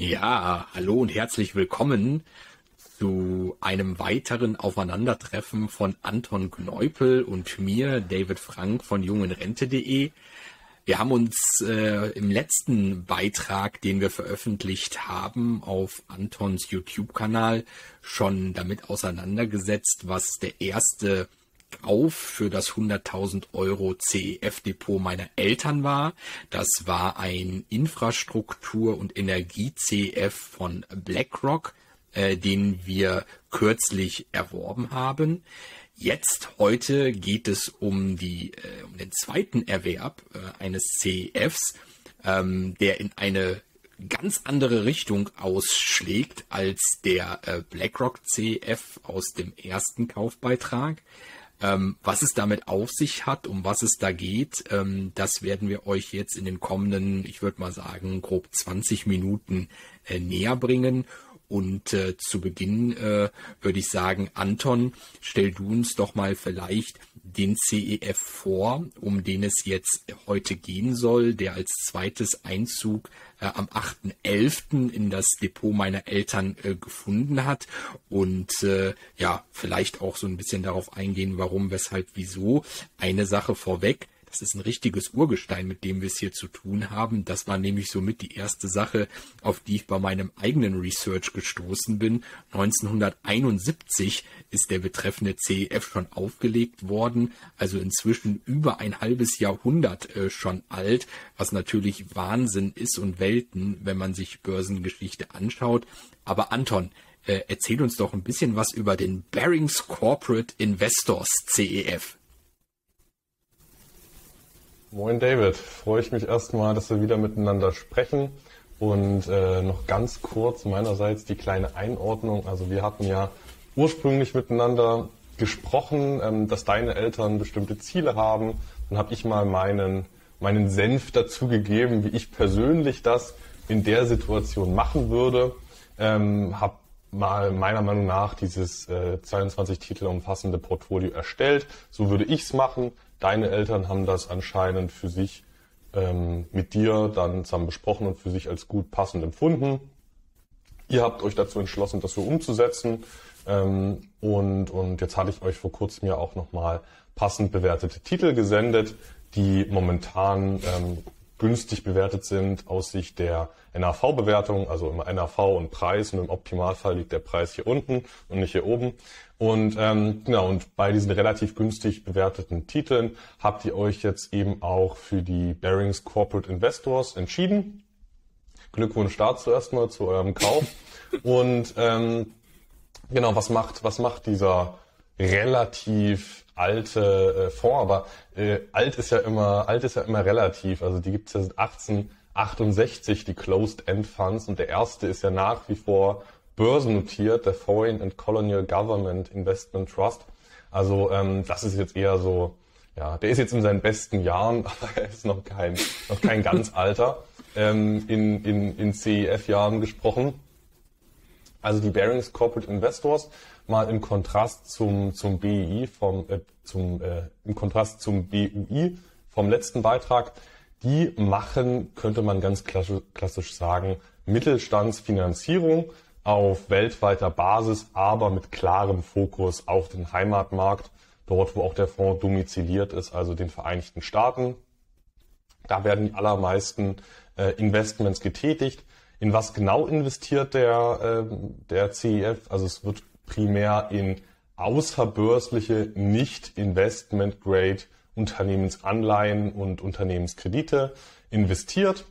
[0.00, 2.22] Ja, hallo und herzlich willkommen
[3.00, 10.12] zu einem weiteren Aufeinandertreffen von Anton Kneupel und mir, David Frank von jungenrente.de.
[10.84, 17.64] Wir haben uns äh, im letzten Beitrag, den wir veröffentlicht haben, auf Antons YouTube-Kanal
[18.00, 21.28] schon damit auseinandergesetzt, was der erste
[21.70, 26.14] Kauf für das 100.000 Euro CEF-Depot meiner Eltern war.
[26.50, 31.74] Das war ein Infrastruktur- und Energie-CEF von BlackRock,
[32.12, 35.42] äh, den wir kürzlich erworben haben.
[35.96, 41.74] Jetzt heute geht es um die äh, um den zweiten Erwerb äh, eines CEFs,
[42.24, 43.62] ähm, der in eine
[44.08, 51.02] ganz andere Richtung ausschlägt als der äh, BlackRock CEF aus dem ersten Kaufbeitrag.
[51.60, 55.68] Ähm, was es damit auf sich hat, um was es da geht, ähm, das werden
[55.68, 59.68] wir euch jetzt in den kommenden, ich würde mal sagen, grob 20 Minuten
[60.06, 61.04] äh, näher bringen.
[61.48, 63.30] Und äh, zu Beginn äh,
[63.62, 66.98] würde ich sagen, Anton, stell du uns doch mal vielleicht
[67.36, 73.46] den CEF vor, um den es jetzt heute gehen soll, der als zweites Einzug äh,
[73.46, 74.90] am 8.11.
[74.90, 77.66] in das Depot meiner Eltern äh, gefunden hat
[78.08, 82.64] und äh, ja, vielleicht auch so ein bisschen darauf eingehen, warum, weshalb, wieso.
[82.98, 84.08] Eine Sache vorweg.
[84.30, 87.24] Das ist ein richtiges Urgestein, mit dem wir es hier zu tun haben.
[87.24, 89.08] Das war nämlich somit die erste Sache,
[89.42, 92.24] auf die ich bei meinem eigenen Research gestoßen bin.
[92.52, 100.30] 1971 ist der betreffende CEF schon aufgelegt worden, also inzwischen über ein halbes Jahrhundert äh,
[100.30, 101.06] schon alt,
[101.36, 105.86] was natürlich Wahnsinn ist und Welten, wenn man sich Börsengeschichte anschaut.
[106.24, 106.90] Aber Anton,
[107.26, 112.17] äh, erzähl uns doch ein bisschen was über den Barings Corporate Investors CEF.
[114.90, 118.30] Moin David, freue ich mich erstmal, dass wir wieder miteinander sprechen.
[118.78, 122.46] Und äh, noch ganz kurz meinerseits die kleine Einordnung.
[122.46, 123.30] Also wir hatten ja
[123.76, 128.54] ursprünglich miteinander gesprochen, ähm, dass deine Eltern bestimmte Ziele haben.
[128.88, 130.06] Dann habe ich mal meinen,
[130.40, 133.34] meinen Senf dazu gegeben, wie ich persönlich das
[133.68, 135.54] in der Situation machen würde.
[135.98, 136.76] Ähm, habe
[137.10, 141.66] mal meiner Meinung nach dieses äh, 22 Titel umfassende Portfolio erstellt.
[141.90, 142.92] So würde ich es machen.
[143.20, 145.44] Deine Eltern haben das anscheinend für sich
[145.92, 149.80] ähm, mit dir dann zusammen besprochen und für sich als gut passend empfunden.
[150.88, 153.04] Ihr habt euch dazu entschlossen, das so umzusetzen.
[153.46, 156.80] Ähm, und, und jetzt hatte ich euch vor kurzem ja auch nochmal
[157.14, 158.94] passend bewertete Titel gesendet,
[159.34, 160.98] die momentan ähm,
[161.38, 166.96] günstig bewertet sind aus Sicht der NAV-Bewertung, also immer NAV und Preis und im Optimalfall
[166.96, 168.94] liegt der Preis hier unten und nicht hier oben.
[169.38, 174.62] Und ähm, genau, und bei diesen relativ günstig bewerteten Titeln habt ihr euch jetzt eben
[174.62, 177.84] auch für die Bearings Corporate Investors entschieden.
[178.72, 180.64] Glückwunsch dazu erstmal zu eurem Kauf.
[181.22, 182.34] Und ähm,
[183.10, 184.78] genau, was macht, was macht dieser
[185.18, 187.80] relativ alte äh, Fonds?
[187.80, 190.82] Aber äh, alt ist ja immer, alt ist ja immer relativ.
[190.82, 195.22] Also die gibt es ja seit 1868, die Closed End Funds, und der erste ist
[195.22, 196.24] ja nach wie vor
[196.56, 200.24] börsennotiert, der Foreign and Colonial Government Investment Trust.
[200.70, 202.56] Also ähm, das ist jetzt eher so,
[202.96, 205.74] ja, der ist jetzt in seinen besten Jahren, aber er ist noch kein,
[206.08, 207.22] noch kein ganz alter,
[207.56, 210.34] ähm, in, in, in CEF-Jahren gesprochen.
[211.62, 213.30] Also die Bearings Corporate Investors
[213.68, 218.96] mal im Kontrast zum, zum BI vom, äh, zum, äh, im Kontrast zum BUI
[219.30, 220.32] vom letzten Beitrag.
[220.82, 223.96] Die machen, könnte man ganz klassisch sagen,
[224.26, 225.90] Mittelstandsfinanzierung
[226.24, 230.90] auf weltweiter Basis, aber mit klarem Fokus auf den Heimatmarkt,
[231.26, 234.54] dort wo auch der Fonds domiziliert ist, also den Vereinigten Staaten.
[235.66, 236.96] Da werden die allermeisten
[237.36, 238.84] äh, Investments getätigt.
[239.20, 241.36] In was genau investiert der, äh,
[241.70, 242.50] der CEF?
[242.50, 244.20] Also es wird primär in
[244.56, 247.84] außerbörsliche, nicht Investment-Grade
[248.18, 250.92] Unternehmensanleihen und Unternehmenskredite
[251.30, 252.04] investiert.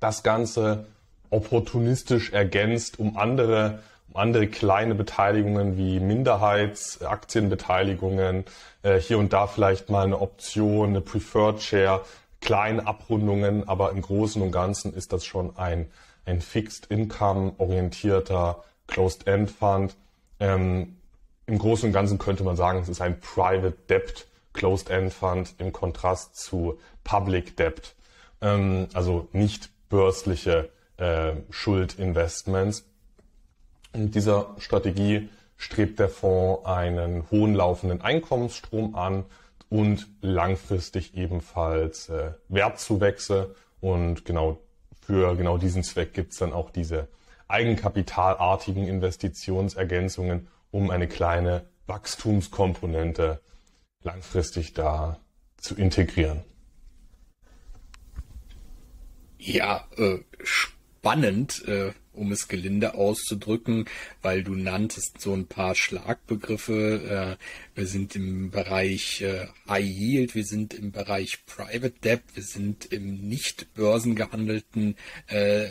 [0.00, 0.86] Das Ganze
[1.30, 8.46] opportunistisch ergänzt um andere, um andere kleine Beteiligungen wie Minderheitsaktienbeteiligungen,
[8.82, 12.04] äh, hier und da vielleicht mal eine Option, eine Preferred Share,
[12.40, 15.90] kleine Abrundungen, aber im Großen und Ganzen ist das schon ein,
[16.24, 19.96] ein Fixed Income orientierter Closed End Fund.
[20.40, 20.96] Ähm,
[21.46, 25.54] Im Großen und Ganzen könnte man sagen, es ist ein Private Debt Closed End Fund
[25.58, 27.94] im Kontrast zu Public Debt,
[28.40, 32.84] ähm, also nicht börsliche äh, Schuldinvestments.
[33.92, 39.24] In dieser Strategie strebt der Fonds einen hohen laufenden Einkommensstrom an
[39.68, 43.54] und langfristig ebenfalls äh, Wertzuwächse.
[43.80, 44.58] Und genau
[45.00, 47.08] für genau diesen Zweck gibt es dann auch diese
[47.48, 53.40] eigenkapitalartigen Investitionsergänzungen, um eine kleine Wachstumskomponente
[54.02, 55.20] langfristig da
[55.56, 56.44] zu integrieren.
[59.38, 61.66] Ja, äh, spannend.
[61.68, 63.86] Äh, um es gelinde auszudrücken,
[64.22, 67.36] weil du nanntest so ein paar Schlagbegriffe.
[67.38, 67.44] Äh,
[67.76, 72.86] wir sind im Bereich äh, High Yield, wir sind im Bereich Private Debt, wir sind
[72.86, 74.96] im nicht börsengehandelten
[75.28, 75.68] äh,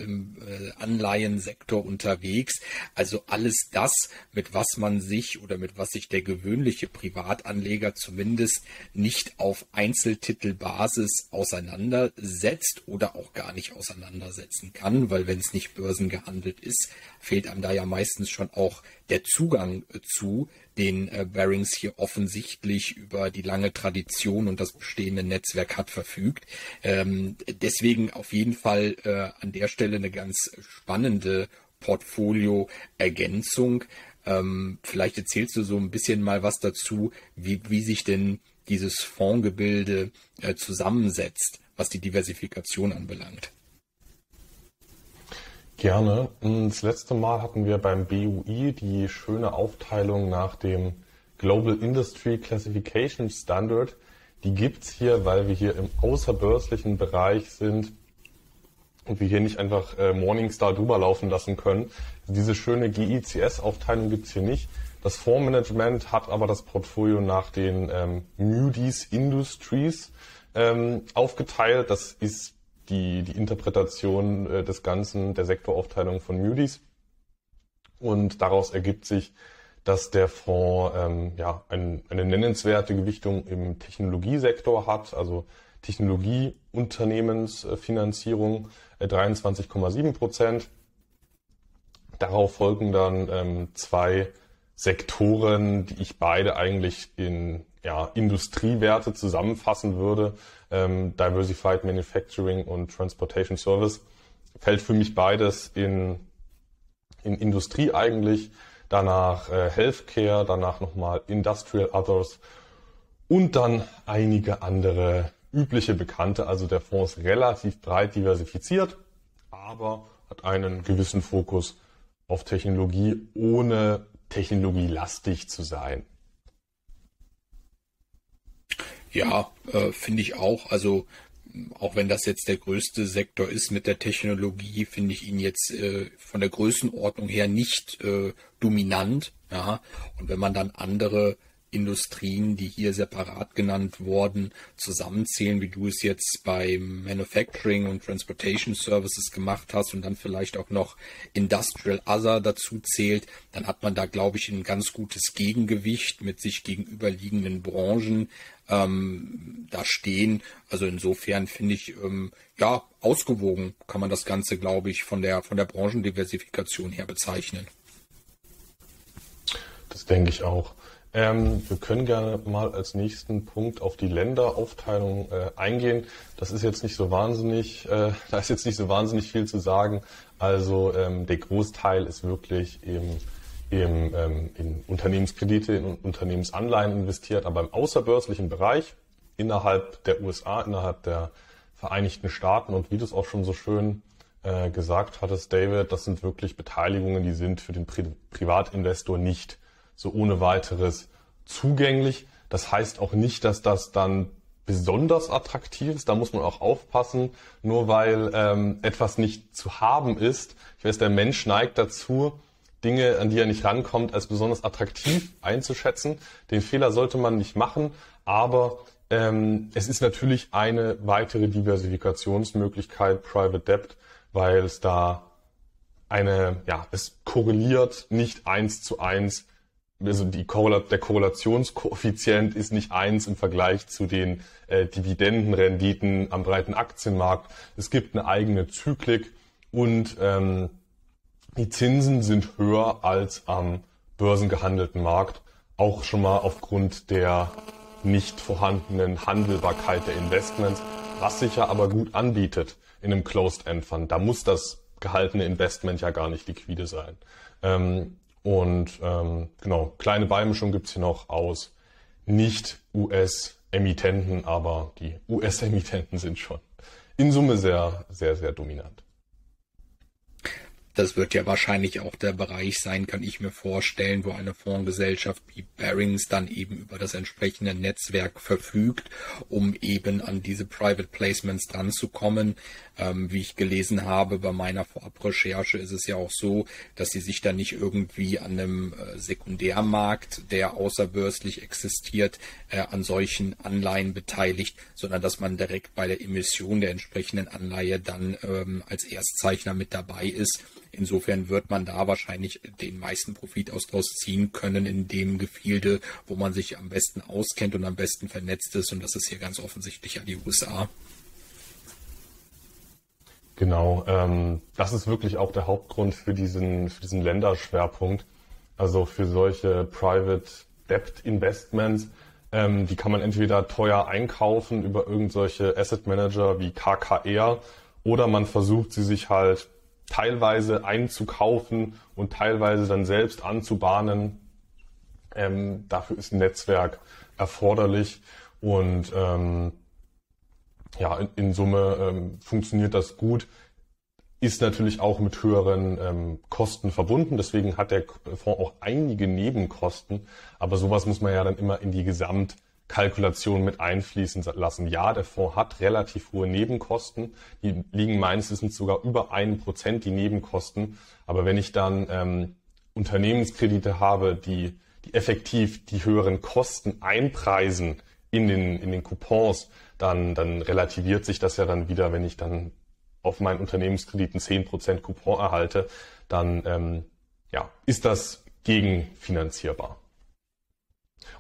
[0.78, 2.62] Anleihensektor unterwegs.
[2.94, 3.92] Also alles das,
[4.32, 8.64] mit was man sich oder mit was sich der gewöhnliche Privatanleger zumindest
[8.94, 16.35] nicht auf Einzeltitelbasis auseinandersetzt oder auch gar nicht auseinandersetzen kann, weil wenn es nicht börsengehandelt
[16.36, 16.90] gehandelt ist,
[17.20, 21.94] fehlt einem da ja meistens schon auch der Zugang äh, zu, den äh, Barings hier
[21.98, 26.46] offensichtlich über die lange Tradition und das bestehende Netzwerk hat verfügt.
[26.84, 31.48] Ähm, deswegen auf jeden Fall äh, an der Stelle eine ganz spannende
[31.80, 33.86] Portfolio-Ergänzung.
[34.26, 39.02] Ähm, vielleicht erzählst du so ein bisschen mal was dazu, wie, wie sich denn dieses
[39.02, 40.12] Fondsgebilde
[40.42, 43.52] äh, zusammensetzt, was die Diversifikation anbelangt.
[45.77, 46.30] Gerne.
[46.42, 50.94] Das letzte Mal hatten wir beim BUI die schöne Aufteilung nach dem
[51.38, 53.98] Global Industry Classification Standard.
[54.45, 57.92] Die gibt's hier, weil wir hier im außerbörslichen Bereich sind
[59.06, 61.92] und wir hier nicht einfach äh, Morningstar drüber laufen lassen können.
[62.27, 64.69] Diese schöne GICS-Aufteilung gibt's hier nicht.
[65.04, 70.13] Das Fondsmanagement hat aber das Portfolio nach den ähm, Moody's Industries
[70.56, 71.89] ähm, aufgeteilt.
[71.89, 72.56] Das ist
[72.90, 76.82] die, die Interpretation äh, des Ganzen, der Sektoraufteilung von Moody's.
[78.00, 79.34] Und daraus ergibt sich,
[79.84, 85.46] dass der Fonds ähm, ja, ein, eine nennenswerte Gewichtung im Technologiesektor hat, also
[85.84, 90.70] Technologieunternehmensfinanzierung äh, 23,7 Prozent.
[92.20, 94.28] Darauf folgen dann ähm, zwei
[94.76, 100.34] Sektoren, die ich beide eigentlich in ja, Industriewerte zusammenfassen würde,
[100.72, 104.02] ähm, Diversified Manufacturing und Transportation Service,
[104.60, 106.20] fällt für mich beides in,
[107.24, 108.50] in Industrie eigentlich,
[108.90, 112.40] danach äh, Healthcare, danach nochmal Industrial Others
[113.28, 116.48] und dann einige andere übliche Bekannte.
[116.48, 118.98] Also der Fonds ist relativ breit diversifiziert,
[119.52, 121.78] aber hat einen gewissen Fokus
[122.28, 126.04] auf Technologie, ohne technologielastig zu sein.
[129.16, 130.72] Ja, äh, finde ich auch.
[130.72, 131.08] Also
[131.80, 135.72] auch wenn das jetzt der größte Sektor ist mit der Technologie, finde ich ihn jetzt
[135.72, 139.32] äh, von der Größenordnung her nicht äh, dominant.
[139.50, 139.82] Ja,
[140.20, 141.38] und wenn man dann andere
[141.75, 148.74] Industrien, die hier separat genannt wurden, zusammenzählen, wie du es jetzt beim Manufacturing und Transportation
[148.74, 150.98] Services gemacht hast und dann vielleicht auch noch
[151.33, 156.39] Industrial Other dazu zählt, dann hat man da, glaube ich, ein ganz gutes Gegengewicht mit
[156.39, 158.30] sich gegenüberliegenden Branchen
[158.69, 160.42] ähm, da stehen.
[160.69, 165.44] Also insofern finde ich, ähm, ja, ausgewogen kann man das Ganze, glaube ich, von der,
[165.44, 167.68] von der Branchendiversifikation her bezeichnen.
[169.89, 170.74] Das denke ich auch.
[171.18, 176.04] Ähm, wir können gerne mal als nächsten Punkt auf die Länderaufteilung äh, eingehen.
[176.36, 179.60] Das ist jetzt nicht so wahnsinnig, äh, da ist jetzt nicht so wahnsinnig viel zu
[179.60, 180.02] sagen.
[180.40, 183.18] Also ähm, der Großteil ist wirklich im,
[183.70, 188.94] im, ähm, in Unternehmenskredite, in Unternehmensanleihen investiert, aber im außerbörslichen Bereich
[189.38, 191.32] innerhalb der USA, innerhalb der
[191.75, 194.01] Vereinigten Staaten und wie du es auch schon so schön
[194.44, 199.60] äh, gesagt hattest, David, das sind wirklich Beteiligungen, die sind für den Pri Privatinvestor nicht
[199.96, 201.08] so ohne weiteres
[201.46, 202.28] zugänglich.
[202.50, 204.30] Das heißt auch nicht, dass das dann
[204.66, 206.10] besonders attraktiv ist.
[206.10, 210.56] Da muss man auch aufpassen, nur weil ähm, etwas nicht zu haben ist.
[210.80, 212.40] Ich weiß, der Mensch neigt dazu,
[212.84, 216.20] Dinge, an die er nicht rankommt, als besonders attraktiv einzuschätzen.
[216.52, 217.92] Den Fehler sollte man nicht machen,
[218.25, 223.98] aber ähm, es ist natürlich eine weitere Diversifikationsmöglichkeit, Private Debt,
[224.34, 225.24] weil es da
[226.10, 229.46] eine, ja, es korreliert nicht eins zu eins
[230.04, 236.44] also die Korrela der Korrelationskoeffizient ist nicht eins im Vergleich zu den äh, Dividendenrenditen am
[236.44, 237.52] breiten Aktienmarkt.
[237.78, 239.32] Es gibt eine eigene Zyklik
[239.72, 240.70] und ähm,
[241.58, 243.84] die Zinsen sind höher als am
[244.18, 245.42] börsengehandelten Markt,
[245.78, 247.52] auch schon mal aufgrund der
[248.04, 250.82] nicht vorhandenen Handelbarkeit der Investments,
[251.20, 254.12] was sich ja aber gut anbietet in einem Closed-End-Fund.
[254.12, 257.18] Da muss das gehaltene Investment ja gar nicht liquide sein.
[257.62, 261.74] Ähm, und ähm, genau, kleine Beimischung gibt's hier noch aus
[262.28, 266.60] nicht US-Emittenten, aber die US-Emittenten sind schon
[267.18, 269.05] in Summe sehr, sehr, sehr dominant.
[270.96, 275.44] Das wird ja wahrscheinlich auch der Bereich sein, kann ich mir vorstellen, wo eine Fondsgesellschaft
[275.54, 279.10] wie Barings dann eben über das entsprechende Netzwerk verfügt,
[279.50, 282.56] um eben an diese Private Placements dran zu kommen.
[282.98, 287.20] Ähm, wie ich gelesen habe bei meiner Vorabrecherche ist es ja auch so, dass sie
[287.20, 294.14] sich da nicht irgendwie an einem äh, Sekundärmarkt, der außerbörslich existiert, äh, an solchen Anleihen
[294.14, 299.74] beteiligt, sondern dass man direkt bei der Emission der entsprechenden Anleihe dann ähm, als Erstzeichner
[299.74, 300.64] mit dabei ist
[300.96, 306.00] Insofern wird man da wahrscheinlich den meisten Profit aus draus ziehen können in dem Gefilde,
[306.28, 308.92] wo man sich am besten auskennt und am besten vernetzt ist.
[308.92, 310.90] Und das ist hier ganz offensichtlich ja die USA.
[313.58, 318.25] Genau, ähm, das ist wirklich auch der Hauptgrund für diesen, für diesen Länderschwerpunkt.
[318.78, 320.50] Also für solche Private
[320.90, 322.08] Debt Investments,
[322.52, 327.62] ähm, die kann man entweder teuer einkaufen über irgendwelche Asset Manager wie KKR
[328.04, 329.68] oder man versucht sie sich halt
[330.10, 334.40] teilweise einzukaufen und teilweise dann selbst anzubahnen.
[335.36, 337.00] Ähm, dafür ist ein Netzwerk
[337.38, 338.22] erforderlich
[338.62, 339.74] und ähm,
[340.98, 343.48] ja, in, in Summe ähm, funktioniert das gut.
[344.40, 347.38] Ist natürlich auch mit höheren ähm, Kosten verbunden.
[347.38, 348.04] Deswegen hat der
[348.36, 350.28] Fonds auch einige Nebenkosten.
[350.60, 352.56] Aber sowas muss man ja dann immer in die Gesamt
[352.88, 354.88] Kalkulation mit einfließen lassen.
[354.88, 357.34] Ja, der Fonds hat relativ hohe Nebenkosten.
[357.63, 360.98] Die liegen meines Wissens sogar über einen Prozent, die Nebenkosten.
[361.25, 362.56] Aber wenn ich dann ähm,
[362.94, 370.36] Unternehmenskredite habe, die, die effektiv die höheren Kosten einpreisen in den, in den Coupons, dann,
[370.36, 372.72] dann relativiert sich das ja dann wieder, wenn ich dann
[373.24, 375.88] auf meinen Unternehmenskrediten zehn Prozent Coupon erhalte,
[376.27, 377.06] dann ähm,
[377.51, 379.98] ja, ist das gegenfinanzierbar.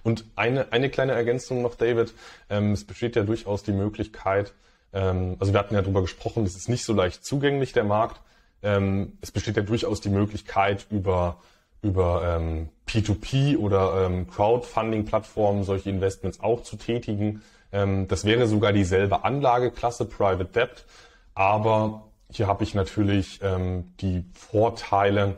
[0.03, 2.13] Und eine, eine kleine Ergänzung noch, David.
[2.49, 4.53] Ähm, es besteht ja durchaus die Möglichkeit,
[4.95, 8.21] ähm, also wir hatten ja darüber gesprochen, das ist nicht so leicht zugänglich, der Markt.
[8.63, 11.41] Ähm, es besteht ja durchaus die Möglichkeit, über,
[11.81, 17.43] über ähm, P2P oder ähm, Crowdfunding-Plattformen solche Investments auch zu tätigen.
[17.71, 20.85] Ähm, das wäre sogar dieselbe Anlageklasse, Private Debt.
[21.35, 25.35] Aber hier habe ich natürlich ähm, die Vorteile,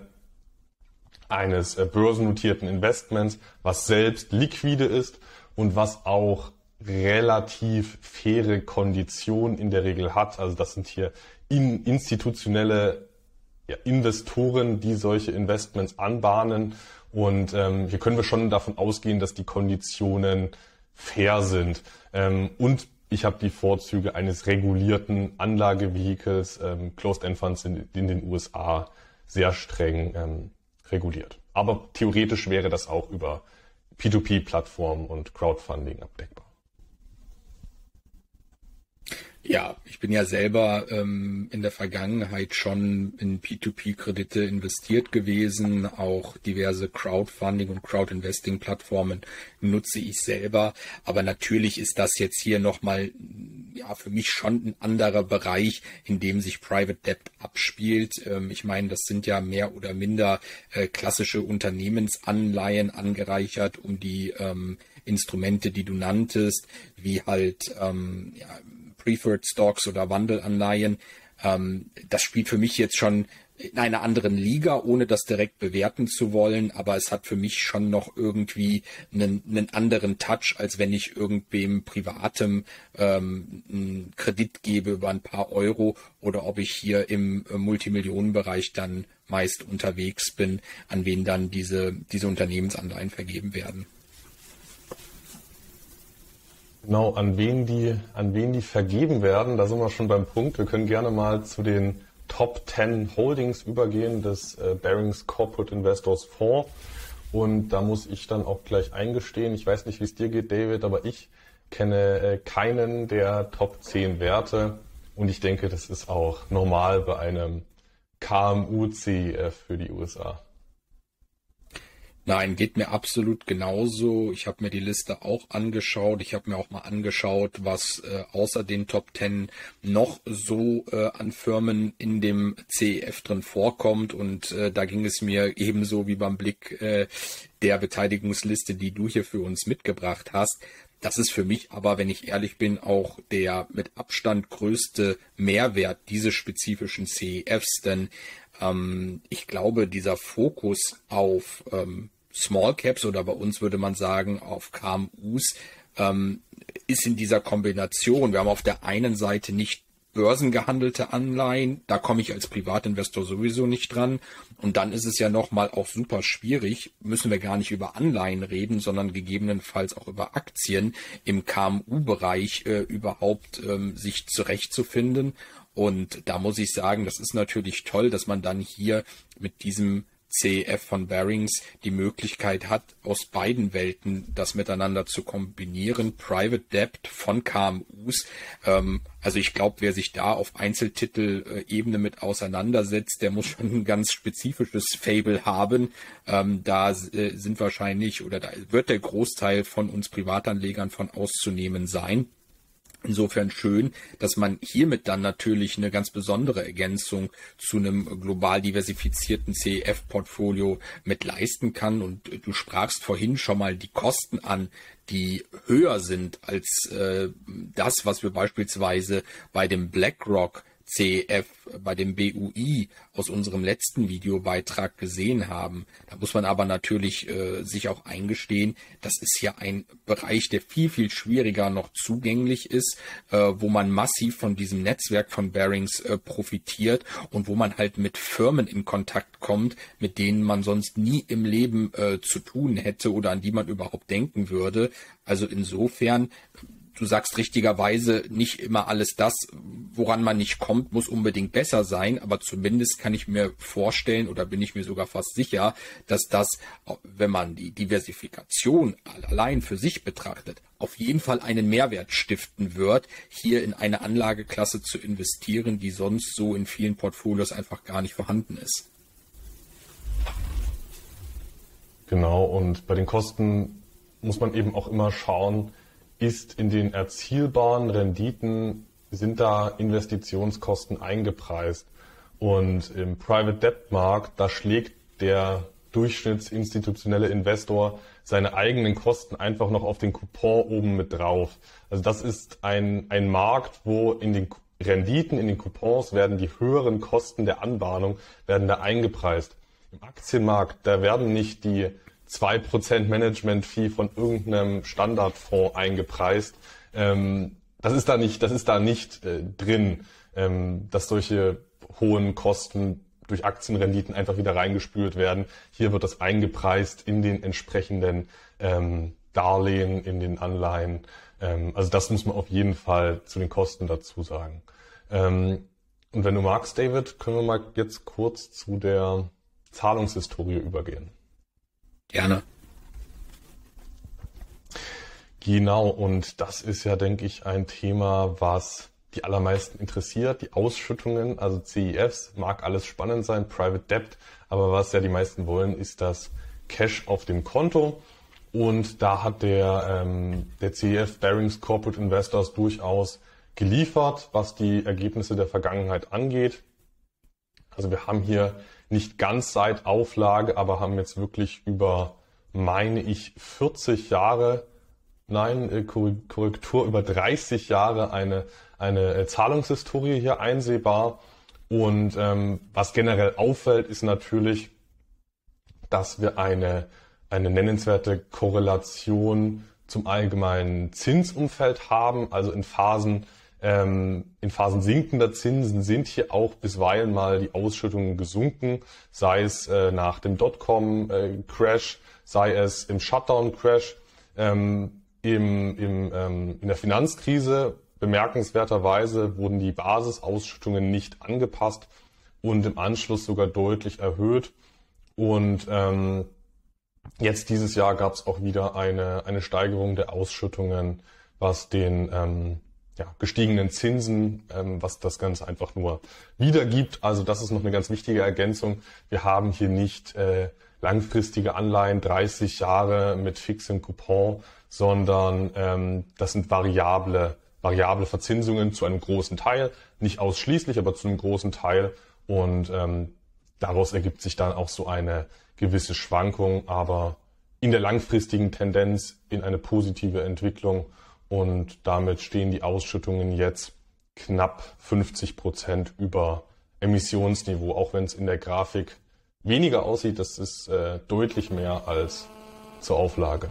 [1.30, 5.20] eines äh, börsennotierten Investments, was selbst liquide ist
[5.56, 6.52] und was auch
[6.86, 10.40] relativ faire Konditionen in der Regel hat.
[10.40, 11.12] Also das sind hier
[11.50, 13.08] in, institutionelle
[13.68, 16.76] ja, Investoren, die solche Investments anbahnen.
[17.12, 20.50] Und ähm, hier können wir schon davon ausgehen, dass die Konditionen
[20.94, 21.82] fair sind.
[22.14, 26.60] Ähm, und ich habe die Vorzüge eines regulierten Anlagevehikels.
[26.62, 28.90] Ähm, Closed End Funds sind in den USA
[29.26, 30.52] sehr streng ähm,
[30.92, 31.40] reguliert.
[31.54, 33.44] Aber theoretisch wäre das auch über
[34.00, 36.47] P2P-Plattformen und Crowdfunding abdeckbar.
[39.50, 45.86] Ja, ich bin ja selber ähm, in der Vergangenheit schon in P2P-Kredite investiert gewesen.
[45.86, 49.22] Auch diverse Crowdfunding- und Crowdinvesting-Plattformen
[49.62, 50.74] nutze ich selber.
[51.06, 53.12] Aber natürlich ist das jetzt hier nochmal
[53.74, 58.16] ja, für mich schon ein anderer Bereich, in dem sich Private Debt abspielt.
[58.26, 60.42] Ähm, ich meine, das sind ja mehr oder minder
[60.74, 68.60] äh, klassische Unternehmensanleihen angereichert um die ähm, Instrumente, die du nanntest, wie halt ähm, ja,
[68.98, 70.98] Preferred Stocks oder Wandelanleihen.
[71.44, 73.26] Ähm, das spielt für mich jetzt schon
[73.58, 77.60] in einer anderen Liga, ohne das direkt bewerten zu wollen, aber es hat für mich
[77.60, 84.62] schon noch irgendwie einen, einen anderen Touch, als wenn ich irgendwem privatem ähm, einen Kredit
[84.62, 90.62] gebe über ein paar Euro oder ob ich hier im Multimillionenbereich dann meist unterwegs bin,
[90.88, 93.88] an wen dann diese, diese Unternehmensanleihen vergeben werden.
[96.88, 100.58] Genau, an wen die, an wen die vergeben werden, da sind wir schon beim Punkt.
[100.58, 106.24] Wir können gerne mal zu den Top 10 Holdings übergehen des äh, Barings Corporate Investors
[106.24, 106.70] Fonds.
[107.34, 110.50] Und da muss ich dann auch gleich eingestehen, ich weiß nicht, wie es dir geht,
[110.50, 111.28] David, aber ich
[111.72, 114.80] kenne äh, keinen der Top 10 Werte.
[115.14, 117.64] Und ich denke, das ist auch normal bei einem
[118.22, 120.42] KMU-CEF für die USA.
[122.28, 124.34] Nein, geht mir absolut genauso.
[124.34, 126.22] Ich habe mir die Liste auch angeschaut.
[126.22, 129.50] Ich habe mir auch mal angeschaut, was äh, außer den Top Ten
[129.82, 134.14] noch so äh, an Firmen in dem CEF drin vorkommt.
[134.14, 137.08] Und äh, da ging es mir ebenso wie beim Blick äh,
[137.62, 140.62] der Beteiligungsliste, die du hier für uns mitgebracht hast.
[141.00, 146.00] Das ist für mich aber, wenn ich ehrlich bin, auch der mit Abstand größte Mehrwert
[146.10, 148.10] dieses spezifischen CEFs, denn
[148.60, 154.40] ähm, ich glaube, dieser Fokus auf ähm, Small Caps oder bei uns würde man sagen
[154.42, 155.56] auf KMUs
[155.98, 156.42] ähm,
[156.88, 158.32] ist in dieser Kombination.
[158.32, 159.84] Wir haben auf der einen Seite nicht
[160.18, 164.20] börsengehandelte Anleihen, da komme ich als Privatinvestor sowieso nicht dran.
[164.58, 168.42] Und dann ist es ja nochmal auch super schwierig, müssen wir gar nicht über Anleihen
[168.42, 175.34] reden, sondern gegebenenfalls auch über Aktien im KMU-Bereich äh, überhaupt ähm, sich zurechtzufinden.
[175.76, 179.04] Und da muss ich sagen, das ist natürlich toll, dass man dann hier
[179.40, 186.16] mit diesem CEF von Barings die Möglichkeit hat, aus beiden Welten das miteinander zu kombinieren.
[186.18, 188.26] Private Debt von KMUs.
[188.66, 193.86] Ähm, also ich glaube, wer sich da auf Einzeltitel-Ebene mit auseinandersetzt, der muss schon ein
[193.86, 195.92] ganz spezifisches Fable haben.
[196.26, 201.88] Ähm, da äh, sind wahrscheinlich oder da wird der Großteil von uns Privatanlegern von auszunehmen
[201.88, 202.28] sein.
[203.04, 209.54] Insofern schön, dass man hiermit dann natürlich eine ganz besondere Ergänzung zu einem global diversifizierten
[209.54, 212.02] CEF-Portfolio mit leisten kann.
[212.02, 214.70] Und du sprachst vorhin schon mal die Kosten an,
[215.10, 217.30] die höher sind als äh,
[217.76, 219.24] das, was wir beispielsweise
[219.54, 221.46] bei dem BlackRock CF
[221.84, 225.86] bei dem BUI aus unserem letzten Videobeitrag gesehen haben.
[226.10, 230.62] Da muss man aber natürlich äh, sich auch eingestehen, das ist ja ein Bereich, der
[230.62, 232.98] viel, viel schwieriger noch zugänglich ist,
[233.32, 237.98] äh, wo man massiv von diesem Netzwerk von Bearings äh, profitiert und wo man halt
[237.98, 242.78] mit Firmen in Kontakt kommt, mit denen man sonst nie im Leben äh, zu tun
[242.78, 244.90] hätte oder an die man überhaupt denken würde.
[245.26, 246.30] Also insofern
[246.98, 249.34] du sagst richtigerweise, nicht immer alles das,
[249.94, 254.46] woran man nicht kommt, muss unbedingt besser sein, aber zumindest kann ich mir vorstellen oder
[254.46, 255.76] bin ich mir sogar fast sicher,
[256.08, 256.48] dass das,
[257.04, 258.96] wenn man die Diversifikation
[259.28, 264.82] allein für sich betrachtet, auf jeden Fall einen Mehrwert stiften wird, hier in eine Anlageklasse
[264.82, 268.90] zu investieren, die sonst so in vielen Portfolios einfach gar nicht vorhanden ist.
[272.08, 273.84] Genau, und bei den Kosten
[274.22, 275.74] muss man eben auch immer schauen,
[276.20, 281.88] ist in den erzielbaren Renditen, sind da Investitionskosten eingepreist.
[282.40, 289.84] Und im Private Debt Markt, da schlägt der durchschnittsinstitutionelle Investor seine eigenen Kosten einfach noch
[289.84, 291.58] auf den Coupon oben mit drauf.
[291.90, 294.48] Also das ist ein, ein Markt, wo in den
[294.84, 299.56] Renditen, in den Coupons werden die höheren Kosten der Anbahnung, werden da eingepreist.
[299.92, 301.90] Im Aktienmarkt, da werden nicht die
[302.30, 306.56] 2% Management-Fee von irgendeinem Standardfonds eingepreist.
[306.94, 311.58] Ähm, das ist da nicht, das ist da nicht äh, drin, ähm, dass solche
[312.00, 315.46] hohen Kosten durch Aktienrenditen einfach wieder reingespült werden.
[315.72, 321.06] Hier wird das eingepreist in den entsprechenden ähm, Darlehen, in den Anleihen.
[321.42, 324.64] Ähm, also das muss man auf jeden Fall zu den Kosten dazu sagen.
[325.12, 325.68] Ähm,
[326.12, 329.30] und wenn du magst, David, können wir mal jetzt kurz zu der
[329.72, 331.12] Zahlungshistorie übergehen.
[332.10, 332.44] Gerne.
[335.40, 340.42] Genau, und das ist ja, denke ich, ein Thema, was die allermeisten interessiert.
[340.42, 344.18] Die Ausschüttungen, also CEFs, mag alles spannend sein, Private Debt,
[344.50, 346.32] aber was ja die meisten wollen, ist das
[346.68, 348.02] Cash auf dem Konto.
[348.54, 353.20] Und da hat der, ähm, der CEF Barings Corporate Investors durchaus
[353.56, 356.64] geliefert, was die Ergebnisse der Vergangenheit angeht.
[357.76, 358.56] Also wir haben hier
[358.90, 362.16] nicht ganz seit Auflage, aber haben jetzt wirklich über,
[362.54, 364.66] meine ich, 40 Jahre,
[365.28, 368.46] nein, äh, Korrektur, über 30 Jahre eine,
[368.78, 371.20] eine äh, Zahlungshistorie hier einsehbar.
[371.70, 374.70] Und ähm, was generell auffällt, ist natürlich,
[375.90, 376.88] dass wir eine,
[377.30, 383.26] eine nennenswerte Korrelation zum allgemeinen Zinsumfeld haben, also in Phasen,
[383.62, 389.68] ähm, in Phasen sinkender Zinsen sind hier auch bisweilen mal die Ausschüttungen gesunken, sei es
[389.68, 393.96] äh, nach dem Dotcom-Crash, äh, sei es im Shutdown-Crash.
[394.38, 401.88] Ähm, im, im, ähm, in der Finanzkrise bemerkenswerterweise wurden die Basisausschüttungen nicht angepasst
[402.42, 404.54] und im Anschluss sogar deutlich erhöht.
[405.16, 406.26] Und ähm,
[407.20, 411.02] jetzt dieses Jahr gab es auch wieder eine, eine Steigerung der Ausschüttungen,
[411.40, 412.60] was den ähm,
[412.98, 416.02] ja, gestiegenen Zinsen, ähm, was das Ganze einfach nur
[416.38, 417.00] wiedergibt.
[417.02, 418.82] Also das ist noch eine ganz wichtige Ergänzung.
[419.10, 420.50] Wir haben hier nicht äh,
[420.82, 428.86] langfristige Anleihen, 30 Jahre mit fixem Coupon, sondern ähm, das sind variable, variable Verzinsungen zu
[428.86, 431.94] einem großen Teil, nicht ausschließlich, aber zu einem großen Teil.
[432.28, 433.14] Und ähm,
[433.60, 437.18] daraus ergibt sich dann auch so eine gewisse Schwankung, aber
[437.60, 440.86] in der langfristigen Tendenz in eine positive Entwicklung
[441.30, 443.74] und damit stehen die Ausschüttungen jetzt
[444.16, 446.44] knapp 50 Prozent über
[446.80, 448.98] Emissionsniveau, auch wenn es in der Grafik
[449.44, 452.28] weniger aussieht, das ist äh, deutlich mehr als
[452.80, 453.50] zur Auflage.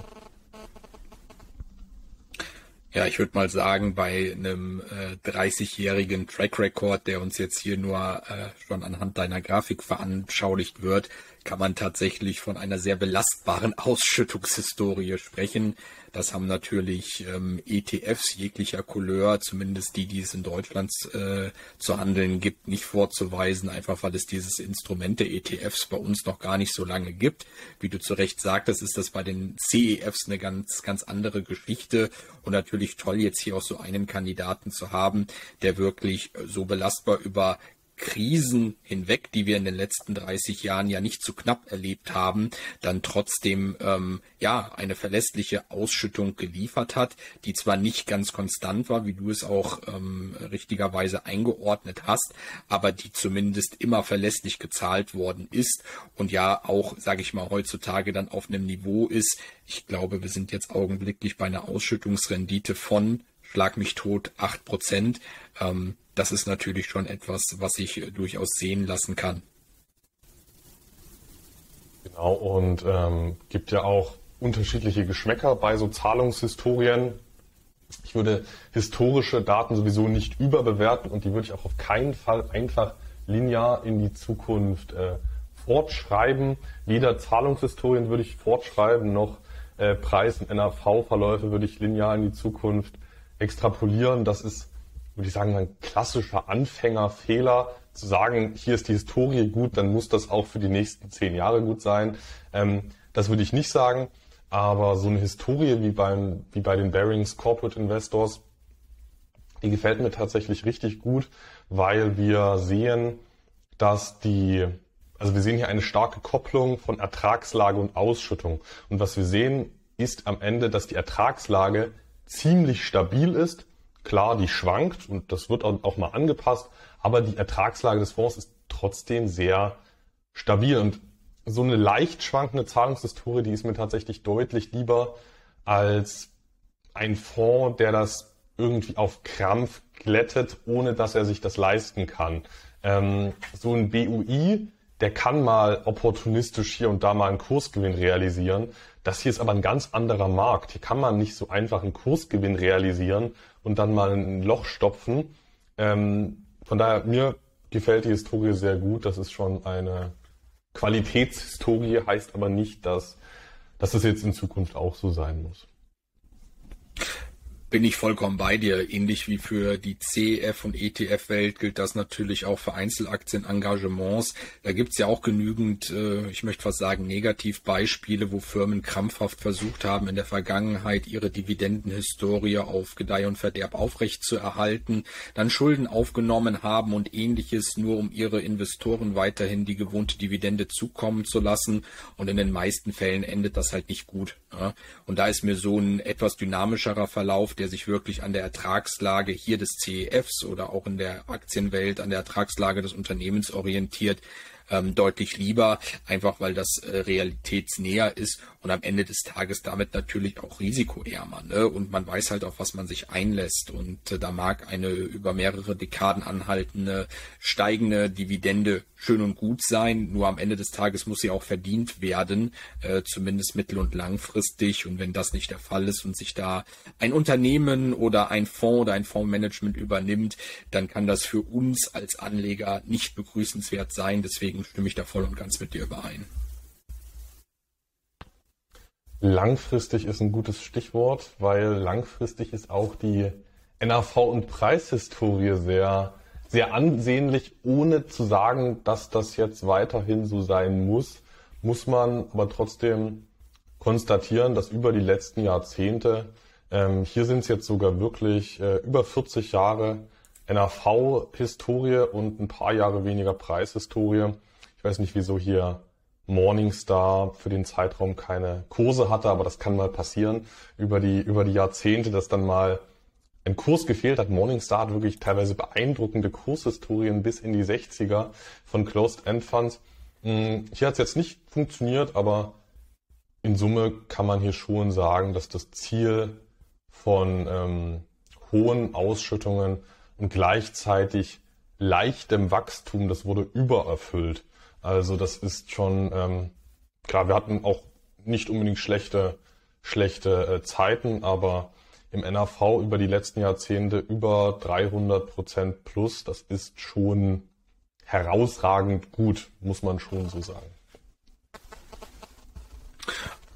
[2.97, 7.77] Ja, ich würde mal sagen, bei einem äh, 30-jährigen Track Record, der uns jetzt hier
[7.77, 11.11] nur äh, schon anhand deiner Grafik veranschaulicht wird,
[11.45, 15.77] kann man tatsächlich von einer sehr belastbaren Ausschüttungshistorie sprechen.
[16.13, 21.99] Das haben natürlich ähm, ETFs jeglicher Couleur, zumindest die, die es in Deutschland äh, zu
[21.99, 26.57] handeln gibt, nicht vorzuweisen, einfach weil es dieses Instrument der ETFs bei uns noch gar
[26.57, 27.47] nicht so lange gibt.
[27.81, 32.11] Wie du zu Recht sagtest, ist das bei den CEFs eine ganz, ganz andere Geschichte
[32.45, 35.27] und natürlich toll, jetzt hier auch so einen Kandidaten zu haben,
[35.63, 37.59] der wirklich so belastbar über
[37.97, 42.51] Krisen hinweg, die wir in den letzten 30 Jahren ja nicht zu knapp erlebt haben,
[42.81, 49.07] dann trotzdem ähm, ja eine verlässliche Ausschüttung geliefert hat, die zwar nicht ganz konstant war,
[49.07, 52.35] wie du es auch ähm, richtigerweise eingeordnet hast,
[52.69, 55.83] aber die zumindest immer verlässlich gezahlt worden ist
[56.17, 59.39] und ja auch, sage ich mal, heutzutage dann auf einem Niveau ist.
[59.67, 65.21] Ich glaube, wir sind jetzt augenblicklich bei einer Ausschüttungsrendite von Schlag mich tot, acht Prozent.
[65.61, 69.43] Ähm, das ist natürlich schon etwas, was sich durchaus sehen lassen kann.
[72.05, 77.15] Genau, und ähm, gibt ja auch unterschiedliche Geschmäcker bei so Zahlungshistorien.
[78.05, 82.49] Ich würde historische Daten sowieso nicht überbewerten und die würde ich auch auf keinen Fall
[82.51, 82.95] einfach
[83.27, 85.17] linear in die Zukunft äh,
[85.65, 86.57] fortschreiben.
[86.85, 89.39] Weder Zahlungshistorien würde ich fortschreiben, noch
[89.79, 92.95] äh, Preis- und NAV-Verläufe würde ich linear in die Zukunft
[93.39, 94.25] extrapolieren.
[94.25, 94.69] Das ist,
[95.17, 100.09] würde ich sagen, ein klassischer Anfängerfehler, zu sagen, hier ist die Historie gut, dann muss
[100.09, 102.17] das auch für die nächsten zehn Jahre gut sein.
[102.53, 104.09] Ähm, das würde ich nicht sagen.
[104.51, 108.43] Aber so eine Historie wie, beim, wie bei den Bearings Corporate Investors,
[109.63, 111.29] die gefällt mir tatsächlich richtig gut,
[111.69, 113.19] weil wir sehen,
[113.79, 114.67] dass die,
[115.19, 118.61] also wir sehen hier eine starke Kopplung von Ertragslage und Ausschüttung.
[118.89, 121.93] Und was wir sehen, ist am Ende, dass die Ertragslage
[122.27, 123.67] ziemlich stabil ist.
[124.07, 128.53] Klar, die schwankt und das wird auch mal angepasst, aber die Ertragslage des Fonds ist
[128.69, 129.75] trotzdem sehr
[130.33, 130.79] stabil.
[130.79, 131.01] Und
[131.45, 135.17] so eine leicht schwankende Zahlungshistorie, die ist mir tatsächlich deutlich lieber
[135.65, 136.31] als
[136.95, 142.45] ein Fonds, der das irgendwie auf Krampf glättet, ohne dass er sich das leisten kann.
[142.85, 144.69] Ähm, so ein BUI,
[145.01, 148.69] der kann mal opportunistisch hier und da mal einen Kursgewinn realisieren.
[149.05, 150.73] Das hier ist aber ein ganz anderer Markt.
[150.73, 155.35] Hier kann man nicht so einfach einen Kursgewinn realisieren und dann mal ein Loch stopfen.
[155.79, 157.37] Ähm, von daher, mir
[157.71, 159.05] gefällt die Historie sehr gut.
[159.05, 160.13] Das ist schon eine
[160.75, 163.19] Qualitätshistorie, heißt aber nicht, dass,
[163.79, 165.67] dass das jetzt in Zukunft auch so sein muss
[167.69, 168.91] bin ich vollkommen bei dir.
[168.93, 174.35] Ähnlich wie für die CF- und ETF-Welt gilt das natürlich auch für Einzelaktien-Engagements.
[174.63, 179.85] Da gibt's ja auch genügend, äh, ich möchte fast sagen, Negativbeispiele, wo Firmen krampfhaft versucht
[179.85, 185.89] haben, in der Vergangenheit ihre Dividendenhistorie auf Gedeih und Verderb aufrecht zu erhalten, dann Schulden
[185.89, 191.85] aufgenommen haben und ähnliches, nur um ihre Investoren weiterhin die gewohnte Dividende zukommen zu lassen.
[192.17, 194.37] Und in den meisten Fällen endet das halt nicht gut.
[194.59, 194.75] Ja?
[195.07, 199.33] Und da ist mir so ein etwas dynamischerer Verlauf der sich wirklich an der Ertragslage
[199.33, 204.19] hier des CEFs oder auch in der Aktienwelt an der Ertragslage des Unternehmens orientiert,
[204.71, 209.95] ähm, deutlich lieber, einfach weil das äh, realitätsnäher ist und am Ende des Tages damit
[209.95, 211.45] natürlich auch risikoärmer.
[211.45, 211.69] Ne?
[211.69, 213.71] Und man weiß halt, auf was man sich einlässt.
[213.71, 217.07] Und äh, da mag eine über mehrere Dekaden anhaltende
[217.39, 222.01] steigende Dividende schön und gut sein, nur am Ende des Tages muss sie auch verdient
[222.01, 224.85] werden, äh, zumindest mittel- und langfristig.
[224.85, 226.65] Und wenn das nicht der Fall ist und sich da
[226.99, 230.37] ein Unternehmen oder ein Fonds oder ein Fondsmanagement übernimmt,
[230.73, 234.23] dann kann das für uns als Anleger nicht begrüßenswert sein.
[234.23, 236.25] Deswegen stimme ich da voll und ganz mit dir überein.
[239.21, 243.33] Langfristig ist ein gutes Stichwort, weil langfristig ist auch die
[243.81, 246.15] NAV- und Preishistorie sehr
[246.49, 251.23] sehr ansehnlich, ohne zu sagen, dass das jetzt weiterhin so sein muss,
[251.63, 253.27] muss man aber trotzdem
[253.79, 256.27] konstatieren, dass über die letzten Jahrzehnte,
[256.71, 259.99] ähm, hier sind es jetzt sogar wirklich äh, über 40 Jahre
[260.49, 264.33] NAV-Historie und ein paar Jahre weniger Preishistorie.
[264.79, 265.81] Ich weiß nicht, wieso hier
[266.27, 271.45] Morningstar für den Zeitraum keine Kurse hatte, aber das kann mal passieren über die, über
[271.45, 272.81] die Jahrzehnte, dass dann mal
[273.45, 274.29] ein Kurs gefehlt hat.
[274.29, 278.31] Morningstar hat wirklich teilweise beeindruckende Kurshistorien bis in die 60er
[278.65, 279.81] von Closed-End Funds.
[280.23, 282.55] Hm, hier hat es jetzt nicht funktioniert, aber
[283.43, 286.41] in Summe kann man hier schon sagen, dass das Ziel
[286.91, 288.01] von ähm,
[288.51, 289.79] hohen Ausschüttungen
[290.17, 291.39] und gleichzeitig
[291.79, 294.43] leichtem Wachstum, das wurde übererfüllt.
[294.83, 296.51] Also das ist schon, ähm,
[297.03, 297.83] klar, wir hatten auch
[298.25, 299.39] nicht unbedingt schlechte,
[299.83, 301.71] schlechte äh, Zeiten, aber
[302.11, 306.25] im NAV über die letzten Jahrzehnte über 300 Prozent plus.
[306.25, 307.43] Das ist schon
[308.05, 310.76] herausragend gut, muss man schon so sagen.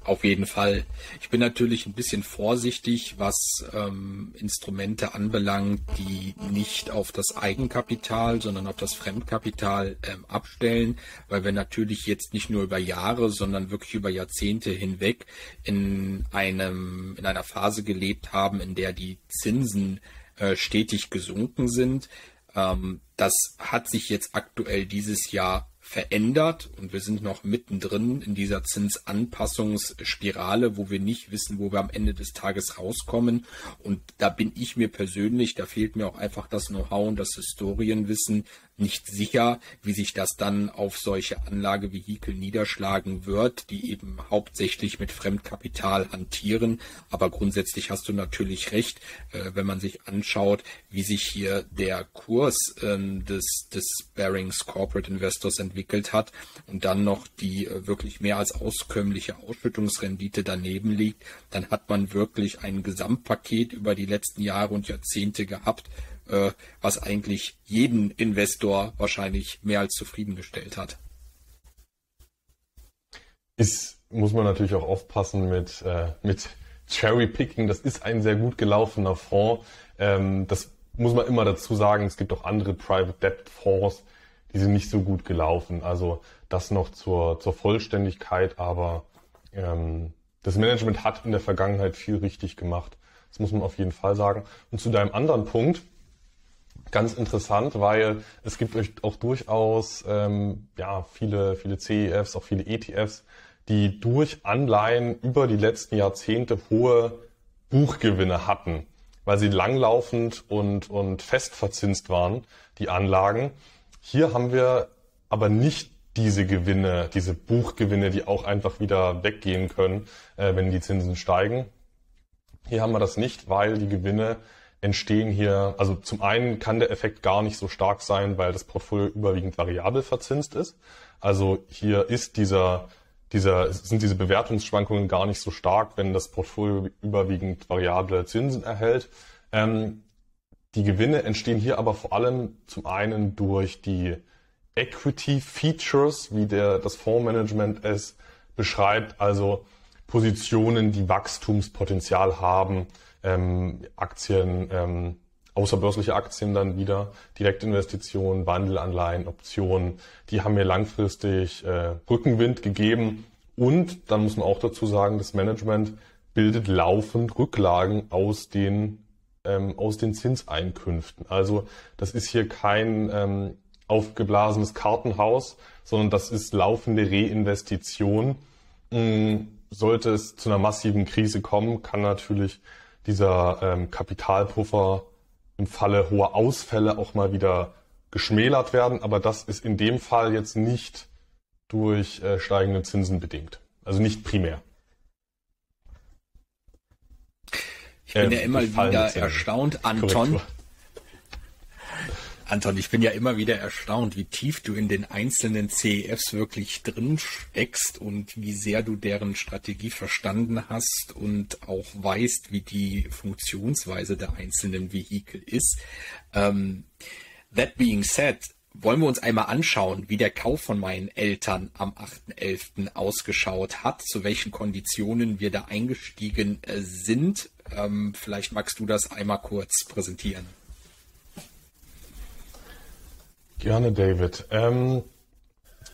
[0.03, 0.85] Auf jeden Fall.
[1.21, 8.41] Ich bin natürlich ein bisschen vorsichtig, was ähm, Instrumente anbelangt, die nicht auf das Eigenkapital,
[8.41, 10.97] sondern auf das Fremdkapital ähm, abstellen,
[11.29, 15.27] weil wir natürlich jetzt nicht nur über Jahre, sondern wirklich über Jahrzehnte hinweg
[15.63, 19.99] in einem in einer Phase gelebt haben, in der die Zinsen
[20.37, 22.09] äh, stetig gesunken sind.
[22.55, 28.33] Ähm, das hat sich jetzt aktuell dieses Jahr verändert und wir sind noch mittendrin in
[28.33, 33.45] dieser Zinsanpassungsspirale, wo wir nicht wissen, wo wir am Ende des Tages rauskommen.
[33.79, 37.33] Und da bin ich mir persönlich, da fehlt mir auch einfach das Know-how und das
[37.35, 38.45] Historienwissen,
[38.81, 45.11] nicht sicher, wie sich das dann auf solche Anlagevehikel niederschlagen wird, die eben hauptsächlich mit
[45.11, 46.81] Fremdkapital hantieren.
[47.09, 48.99] Aber grundsätzlich hast du natürlich recht,
[49.31, 55.09] äh, wenn man sich anschaut, wie sich hier der Kurs äh, des, des Barings Corporate
[55.09, 56.31] Investors entwickelt hat
[56.67, 62.13] und dann noch die äh, wirklich mehr als auskömmliche Ausschüttungsrendite daneben liegt, dann hat man
[62.13, 65.89] wirklich ein Gesamtpaket über die letzten Jahre und Jahrzehnte gehabt,
[66.29, 70.97] äh, was eigentlich jeden Investor wahrscheinlich mehr als zufriedengestellt hat.
[73.57, 76.49] Ist, muss man natürlich auch aufpassen mit, äh, mit
[76.87, 77.67] Cherry Picking.
[77.67, 79.65] Das ist ein sehr gut gelaufener Fonds.
[79.97, 82.05] Ähm, das muss man immer dazu sagen.
[82.05, 84.03] Es gibt auch andere Private Debt Fonds,
[84.53, 85.83] die sind nicht so gut gelaufen.
[85.83, 89.05] Also das noch zur, zur Vollständigkeit, aber
[89.53, 92.97] ähm, das Management hat in der Vergangenheit viel richtig gemacht.
[93.29, 94.43] Das muss man auf jeden Fall sagen.
[94.71, 95.81] Und zu deinem anderen Punkt,
[96.91, 103.23] ganz interessant, weil es gibt auch durchaus ähm, ja, viele, viele CEFs, auch viele ETFs,
[103.67, 107.19] die durch Anleihen über die letzten Jahrzehnte hohe
[107.69, 108.85] Buchgewinne hatten,
[109.25, 112.43] weil sie langlaufend und, und fest verzinst waren,
[112.79, 113.51] die Anlagen.
[114.01, 114.89] Hier haben wir
[115.29, 120.81] aber nicht diese Gewinne, diese Buchgewinne, die auch einfach wieder weggehen können, äh, wenn die
[120.81, 121.65] Zinsen steigen.
[122.67, 124.37] Hier haben wir das nicht, weil die Gewinne
[124.81, 128.63] entstehen hier, also zum einen kann der Effekt gar nicht so stark sein, weil das
[128.63, 130.75] Portfolio überwiegend variabel verzinst ist.
[131.19, 132.89] Also hier ist dieser,
[133.31, 139.09] dieser, sind diese Bewertungsschwankungen gar nicht so stark, wenn das Portfolio überwiegend variable Zinsen erhält.
[139.51, 140.03] Ähm,
[140.73, 144.15] die Gewinne entstehen hier aber vor allem zum einen durch die
[144.75, 148.15] Equity Features, wie der, das Fondsmanagement es
[148.55, 149.65] beschreibt, also
[150.07, 152.87] Positionen, die Wachstumspotenzial haben,
[153.23, 155.17] ähm, Aktien, ähm,
[155.53, 163.25] außerbörsliche Aktien dann wieder, Direktinvestitionen, Wandelanleihen, Optionen, die haben mir langfristig äh, Rückenwind gegeben.
[163.55, 165.93] Und dann muss man auch dazu sagen, das Management
[166.33, 169.03] bildet laufend Rücklagen aus den,
[169.43, 171.25] ähm, aus den Zinseinkünften.
[171.27, 173.57] Also das ist hier kein ähm,
[173.87, 178.37] aufgeblasenes Kartenhaus, sondern das ist laufende Reinvestition.
[178.91, 182.61] Hm, sollte es zu einer massiven Krise kommen, kann natürlich
[183.07, 185.03] dieser ähm, Kapitalpuffer
[185.57, 187.73] im Falle hoher Ausfälle auch mal wieder
[188.09, 189.01] geschmälert werden.
[189.01, 191.07] Aber das ist in dem Fall jetzt nicht
[191.67, 193.59] durch äh, steigende Zinsen bedingt.
[193.83, 194.61] Also nicht primär.
[198.05, 200.41] Ich bin äh, ja immer wieder erstaunt, Anton, Korrektur.
[202.51, 206.83] Anton, ich bin ja immer wieder erstaunt, wie tief du in den einzelnen CEFs wirklich
[206.83, 213.07] drin steckst und wie sehr du deren Strategie verstanden hast und auch weißt, wie die
[213.09, 215.77] Funktionsweise der einzelnen Vehikel ist.
[216.33, 216.83] Ähm,
[217.55, 218.39] that being said,
[218.73, 222.95] wollen wir uns einmal anschauen, wie der Kauf von meinen Eltern am 8.11.
[222.95, 227.49] ausgeschaut hat, zu welchen Konditionen wir da eingestiegen äh, sind.
[227.73, 230.60] Ähm, vielleicht magst du das einmal kurz präsentieren.
[233.61, 234.47] Gerne, David.
[234.49, 235.03] Ähm,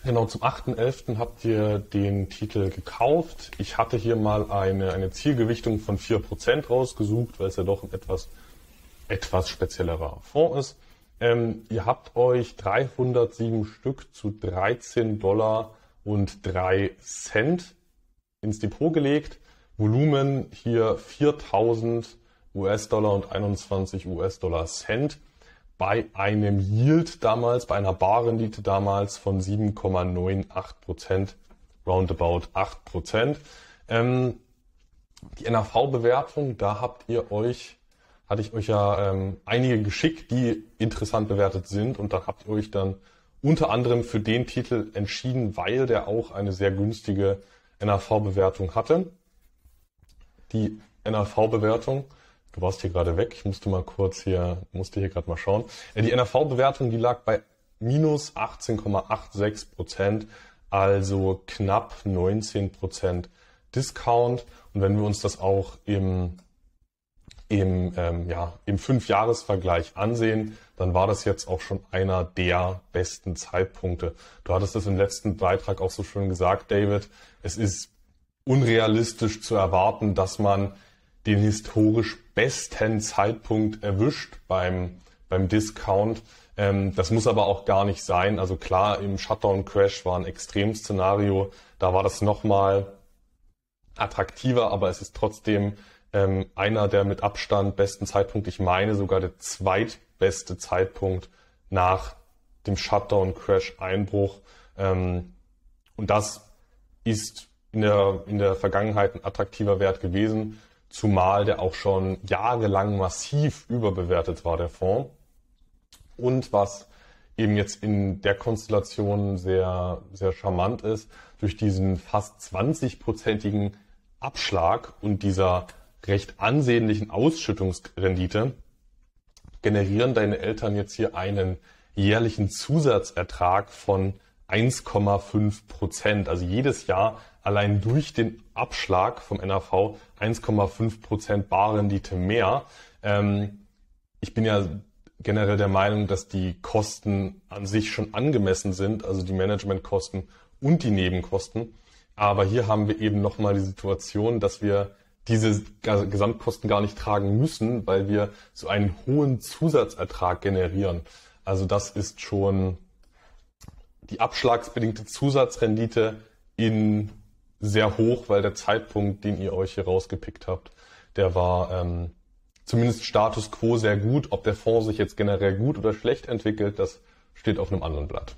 [0.02, 1.18] genau, zum 8.11.
[1.18, 3.50] habt ihr den Titel gekauft.
[3.58, 7.92] Ich hatte hier mal eine, eine Zielgewichtung von 4% rausgesucht, weil es ja doch ein
[7.92, 8.30] etwas,
[9.08, 10.76] etwas speziellerer Fonds ist.
[11.20, 17.74] Ähm, ihr habt euch 307 Stück zu 13 Dollar und 3 Cent
[18.40, 19.40] ins Depot gelegt.
[19.76, 22.16] Volumen hier 4000
[22.54, 25.18] US-Dollar und 21 US-Dollar Cent
[25.78, 31.36] bei einem Yield damals, bei einer Barrendite damals von 7,98 Prozent,
[31.86, 33.38] roundabout 8 Prozent.
[33.88, 34.34] Ähm,
[35.38, 37.76] die NAV-Bewertung, da habt ihr euch,
[38.28, 42.52] hatte ich euch ja ähm, einige geschickt, die interessant bewertet sind und da habt ihr
[42.52, 42.96] euch dann
[43.40, 47.40] unter anderem für den Titel entschieden, weil der auch eine sehr günstige
[47.80, 49.06] NAV-Bewertung hatte.
[50.52, 52.04] Die NAV-Bewertung
[52.58, 53.34] Du warst hier gerade weg.
[53.36, 55.64] Ich musste mal kurz hier, musste hier gerade mal schauen.
[55.94, 57.40] Äh, die NRV-Bewertung, die lag bei
[57.78, 60.26] minus 18,86 Prozent,
[60.68, 63.30] also knapp 19 Prozent
[63.76, 64.44] Discount.
[64.74, 66.38] Und wenn wir uns das auch im,
[67.48, 73.36] im, ähm, ja, im Fünfjahresvergleich ansehen, dann war das jetzt auch schon einer der besten
[73.36, 74.16] Zeitpunkte.
[74.42, 77.08] Du hattest das im letzten Beitrag auch so schön gesagt, David.
[77.40, 77.90] Es ist
[78.42, 80.72] unrealistisch zu erwarten, dass man
[81.24, 86.22] den historisch besten Zeitpunkt erwischt beim, beim Discount.
[86.56, 88.38] Ähm, das muss aber auch gar nicht sein.
[88.38, 91.50] Also klar, im Shutdown-Crash war ein Extremszenario.
[91.80, 92.92] Da war das nochmal
[93.96, 95.72] attraktiver, aber es ist trotzdem
[96.12, 98.50] ähm, einer der mit Abstand besten Zeitpunkte.
[98.50, 101.28] Ich meine sogar der zweitbeste Zeitpunkt
[101.70, 102.14] nach
[102.68, 104.38] dem Shutdown-Crash-Einbruch.
[104.76, 105.34] Ähm,
[105.96, 106.48] und das
[107.02, 112.96] ist in der, in der Vergangenheit ein attraktiver Wert gewesen, zumal der auch schon jahrelang
[112.96, 115.10] massiv überbewertet war, der Fonds.
[116.16, 116.88] Und was
[117.36, 123.72] eben jetzt in der Konstellation sehr, sehr charmant ist, durch diesen fast 20-prozentigen
[124.20, 125.68] Abschlag und dieser
[126.04, 128.54] recht ansehnlichen Ausschüttungsrendite
[129.62, 131.58] generieren deine Eltern jetzt hier einen
[131.94, 134.14] jährlichen Zusatzertrag von
[134.48, 136.28] 1,5 Prozent.
[136.28, 142.64] Also jedes Jahr allein durch den Abschlag vom NAV 1,5 Prozent Barrendite mehr.
[143.02, 143.66] Ähm,
[144.20, 144.66] ich bin ja
[145.20, 150.28] generell der Meinung, dass die Kosten an sich schon angemessen sind, also die Managementkosten
[150.60, 151.74] und die Nebenkosten.
[152.16, 154.96] Aber hier haben wir eben nochmal die Situation, dass wir
[155.28, 161.02] diese Gesamtkosten gar nicht tragen müssen, weil wir so einen hohen Zusatzertrag generieren.
[161.44, 162.78] Also das ist schon
[164.02, 166.16] die abschlagsbedingte Zusatzrendite
[166.56, 167.10] in
[167.60, 170.70] sehr hoch, weil der Zeitpunkt, den ihr euch hier rausgepickt habt,
[171.16, 172.10] der war ähm,
[172.64, 174.28] zumindest Status quo sehr gut.
[174.30, 177.00] Ob der Fonds sich jetzt generell gut oder schlecht entwickelt, das
[177.34, 178.36] steht auf einem anderen Blatt.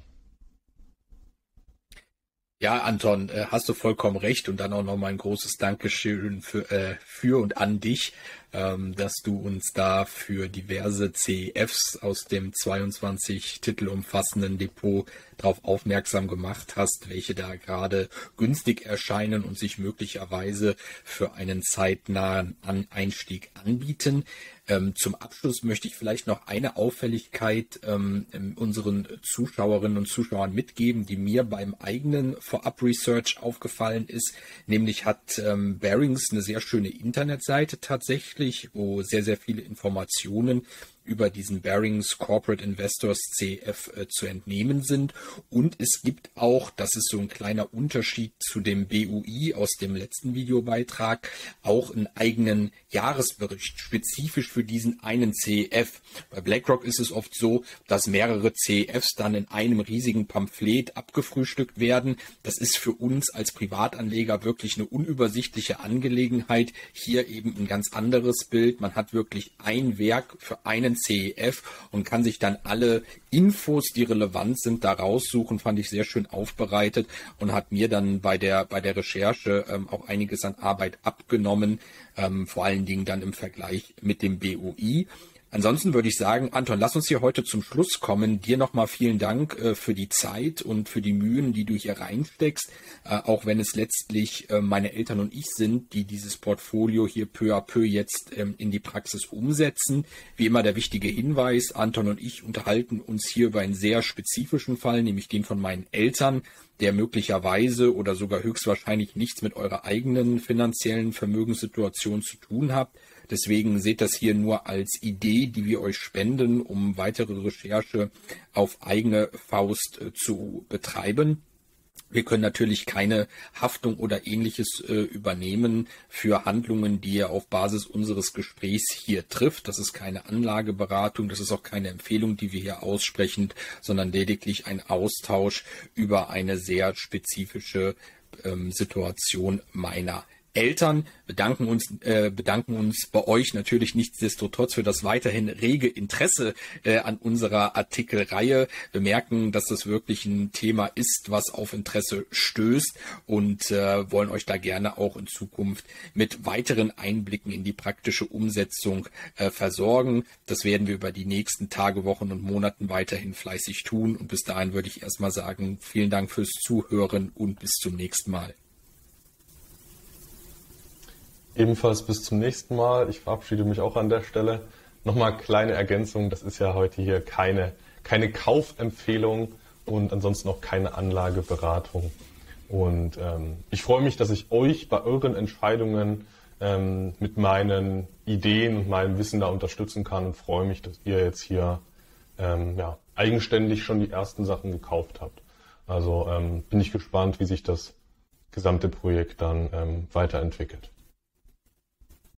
[2.62, 6.70] Ja, Anton, äh, hast du vollkommen recht und dann auch nochmal ein großes Dankeschön für,
[6.70, 8.12] äh, für und an dich,
[8.52, 15.06] ähm, dass du uns da für diverse CEFs aus dem 22 Titel umfassenden Depot
[15.38, 22.58] darauf aufmerksam gemacht hast, welche da gerade günstig erscheinen und sich möglicherweise für einen zeitnahen
[22.90, 24.24] Einstieg anbieten.
[24.70, 31.04] Ähm, zum Abschluss möchte ich vielleicht noch eine Auffälligkeit ähm, unseren Zuschauerinnen und Zuschauern mitgeben,
[31.06, 34.32] die mir beim eigenen Vorab-Research aufgefallen ist.
[34.68, 40.64] Nämlich hat ähm, Bearings eine sehr schöne Internetseite tatsächlich, wo sehr, sehr viele Informationen
[41.10, 45.12] über diesen Barings Corporate Investors CF äh, zu entnehmen sind.
[45.50, 49.96] Und es gibt auch, das ist so ein kleiner Unterschied zu dem BUI aus dem
[49.96, 51.28] letzten Videobeitrag,
[51.62, 56.00] auch einen eigenen Jahresbericht spezifisch für diesen einen CF.
[56.30, 61.80] Bei BlackRock ist es oft so, dass mehrere CFs dann in einem riesigen Pamphlet abgefrühstückt
[61.80, 62.16] werden.
[62.44, 66.72] Das ist für uns als Privatanleger wirklich eine unübersichtliche Angelegenheit.
[66.92, 68.80] Hier eben ein ganz anderes Bild.
[68.80, 74.04] Man hat wirklich ein Werk für einen CEF und kann sich dann alle Infos, die
[74.04, 75.58] relevant sind, da raussuchen.
[75.58, 77.06] Fand ich sehr schön aufbereitet
[77.38, 81.80] und hat mir dann bei der, bei der Recherche ähm, auch einiges an Arbeit abgenommen,
[82.16, 85.06] ähm, vor allen Dingen dann im Vergleich mit dem BOI.
[85.52, 88.40] Ansonsten würde ich sagen, Anton, lass uns hier heute zum Schluss kommen.
[88.40, 91.98] Dir nochmal vielen Dank äh, für die Zeit und für die Mühen, die du hier
[91.98, 92.70] reinsteckst,
[93.04, 97.26] äh, auch wenn es letztlich äh, meine Eltern und ich sind, die dieses Portfolio hier
[97.26, 100.04] peu à peu jetzt ähm, in die Praxis umsetzen.
[100.36, 104.76] Wie immer der wichtige Hinweis, Anton und ich unterhalten uns hier über einen sehr spezifischen
[104.76, 106.42] Fall, nämlich den von meinen Eltern,
[106.78, 112.90] der möglicherweise oder sogar höchstwahrscheinlich nichts mit eurer eigenen finanziellen Vermögenssituation zu tun hat.
[113.30, 118.10] Deswegen seht das hier nur als Idee, die wir euch spenden, um weitere Recherche
[118.52, 121.42] auf eigene Faust äh, zu betreiben.
[122.12, 127.86] Wir können natürlich keine Haftung oder ähnliches äh, übernehmen für Handlungen, die ihr auf Basis
[127.86, 129.68] unseres Gesprächs hier trifft.
[129.68, 134.66] Das ist keine Anlageberatung, das ist auch keine Empfehlung, die wir hier aussprechen, sondern lediglich
[134.66, 135.64] ein Austausch
[135.94, 137.94] über eine sehr spezifische
[138.42, 140.24] ähm, Situation meiner
[140.54, 146.54] Eltern bedanken uns, äh, bedanken uns bei euch natürlich nichtsdestotrotz für das weiterhin rege Interesse
[146.84, 148.68] äh, an unserer Artikelreihe.
[148.92, 154.30] Wir merken, dass das wirklich ein Thema ist, was auf Interesse stößt und äh, wollen
[154.30, 155.84] euch da gerne auch in Zukunft
[156.14, 160.24] mit weiteren Einblicken in die praktische Umsetzung äh, versorgen.
[160.46, 164.16] Das werden wir über die nächsten Tage, Wochen und Monaten weiterhin fleißig tun.
[164.16, 168.30] Und bis dahin würde ich erstmal sagen, vielen Dank fürs Zuhören und bis zum nächsten
[168.30, 168.54] Mal.
[171.60, 173.10] Ebenfalls bis zum nächsten Mal.
[173.10, 174.62] Ich verabschiede mich auch an der Stelle.
[175.04, 176.30] Nochmal kleine Ergänzung.
[176.30, 179.52] Das ist ja heute hier keine, keine Kaufempfehlung
[179.84, 182.10] und ansonsten auch keine Anlageberatung.
[182.70, 186.26] Und ähm, ich freue mich, dass ich euch bei euren Entscheidungen
[186.62, 191.22] ähm, mit meinen Ideen und meinem Wissen da unterstützen kann und freue mich, dass ihr
[191.22, 191.80] jetzt hier
[192.38, 195.42] ähm, ja, eigenständig schon die ersten Sachen gekauft habt.
[195.86, 197.92] Also ähm, bin ich gespannt, wie sich das
[198.50, 200.90] gesamte Projekt dann ähm, weiterentwickelt.